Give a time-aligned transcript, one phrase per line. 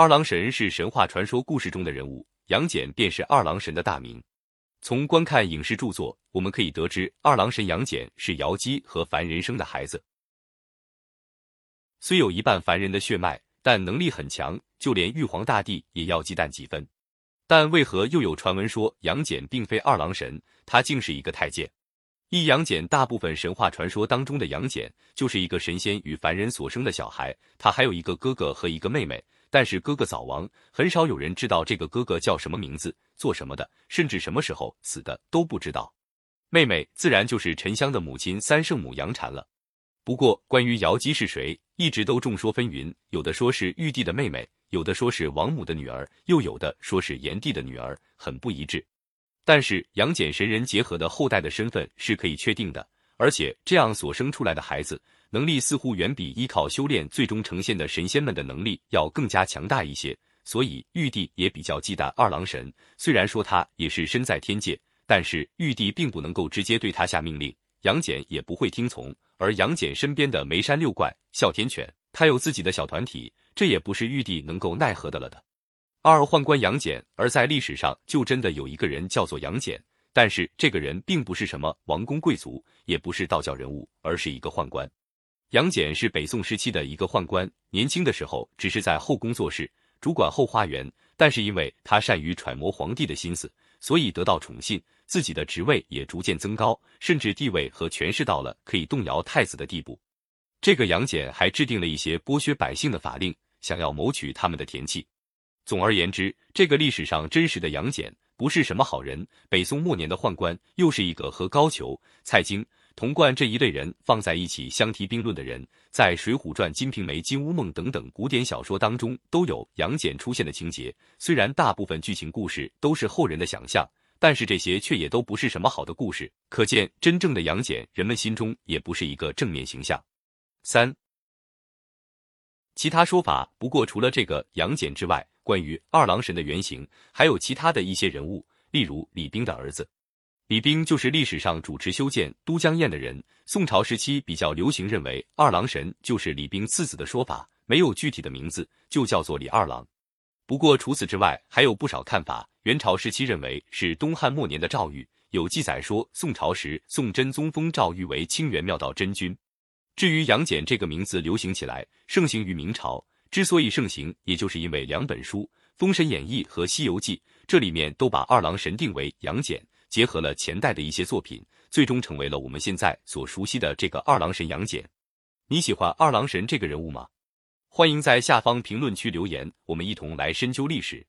[0.00, 4.18] 二郎神是神话传说故事中的人物，杨戬便是二郎神的大名。
[4.80, 10.02] 从观看影视著作，我们可以得知，二郎神杨戬是瑶姬和凡人生的孩子。
[12.00, 16.88] 虽有一半凡人的血脉，但能力很强，就连玉皇大帝也要忌惮几分。
[17.46, 21.70] 但为何又有传闻说杨戬并非二郎神，他竟是一个太监？
[22.30, 29.22] 一杨戬，大部分神话传说当中的杨戬就是一个神仙与凡人所生的小孩，他还有一个哥哥和一个妹妹。
[29.50, 35.92] 但是哥哥早亡，很少有人知道这个哥哥叫什么名字、做什么的，甚至什么时候死的都不知道。
[36.48, 39.46] 妹妹自然就是沉香的母亲三圣母杨禅了。
[40.02, 48.84] 不过，关于瑶姬是谁，一直都众说纷纭，有的说是玉帝的妹妹，有的说是王母的女儿，又有的说是炎帝的女儿，很不一致。
[49.44, 55.00] 但是杨戬神人结合的后代的身份是可以确定的，而且这样所生出来的孩子。
[55.32, 62.72] 能力似乎远比依靠修炼最终呈现的神仙们的能力要更加强大一些，所以玉帝也比较忌惮二郎神。
[62.96, 69.14] 虽然说他也是身在天界，但是玉帝并不能够直接对他下命令，杨戬也不会听从。
[69.38, 75.42] 而杨戬身边的梅山六怪、哮天犬，他有自己的小团体，这也不是玉帝能够奈何的了的。
[76.02, 79.80] 二宦官杨戬，而在历史上就真的有一个人叫做杨戬，
[80.12, 84.90] 但是这个人并不是什么王公贵族，也不是道教人物，而是一个宦官。
[85.50, 89.68] 杨戬是北宋时期的一个宦官，年轻的时候只是在后宫做事，
[90.00, 90.88] 主管后花园。
[91.16, 99.98] 但是因为他善于揣摩皇帝的心思，所以得到宠信，自己的职位也逐渐增高，甚至地位和权势到了可以动摇太子的地步。
[100.60, 105.04] 这个杨戬还制定了一些剥削百姓的法令，想要谋取他们的田气。
[105.64, 109.26] 总而言之，这个历史上真实的杨戬不是什么好人。
[109.48, 112.64] 北宋末年的宦官，又是一个和高俅、蔡京。
[113.00, 120.94] 童贯这一类人放在一起相提并论的人，在《水浒传》《金瓶梅》《金乌梦》等等古典小说当中都有杨戬出现的情节。
[121.18, 126.30] 虽然大部分剧情故事都是后人的想象，但是这些却也都不是什么好的故事。
[126.50, 129.98] 可见，真正的杨戬，人们心中也不是一个正面形象。
[130.62, 130.94] 三，
[132.74, 139.88] 其他说法，不过除了这个杨戬之外，关于二郎神的原型，还有其他的一些人物，例如李冰的儿子。
[140.50, 143.22] 李冰就是历史上主持修建都江堰的人。
[143.46, 149.86] 宋朝时期比较流行认为二郎神就是李冰次子的说法，没有具体的名字，就叫做李二郎。
[150.46, 152.44] 不过除此之外，还有不少看法。
[152.64, 159.32] 元朝时期认为是东汉末年的赵玉，有记载说宋朝时宋真宗封赵玉为清源妙道真君。
[159.94, 163.00] 至于杨戬这个名字流行起来，盛行于明朝。
[163.30, 165.42] 之所以盛行，也就是因为两本书
[165.76, 167.16] 《封神演义》和《西游记》，
[167.46, 169.64] 这里面都把二郎神定为杨戬。
[169.90, 174.82] 结合了前代的一些作品，最终成为了我们现在所熟悉的这个二郎神杨戬。
[175.48, 177.08] 你喜欢二郎神这个人物吗？
[177.68, 181.06] 欢迎在下方评论区留言，我们一同来深究历史。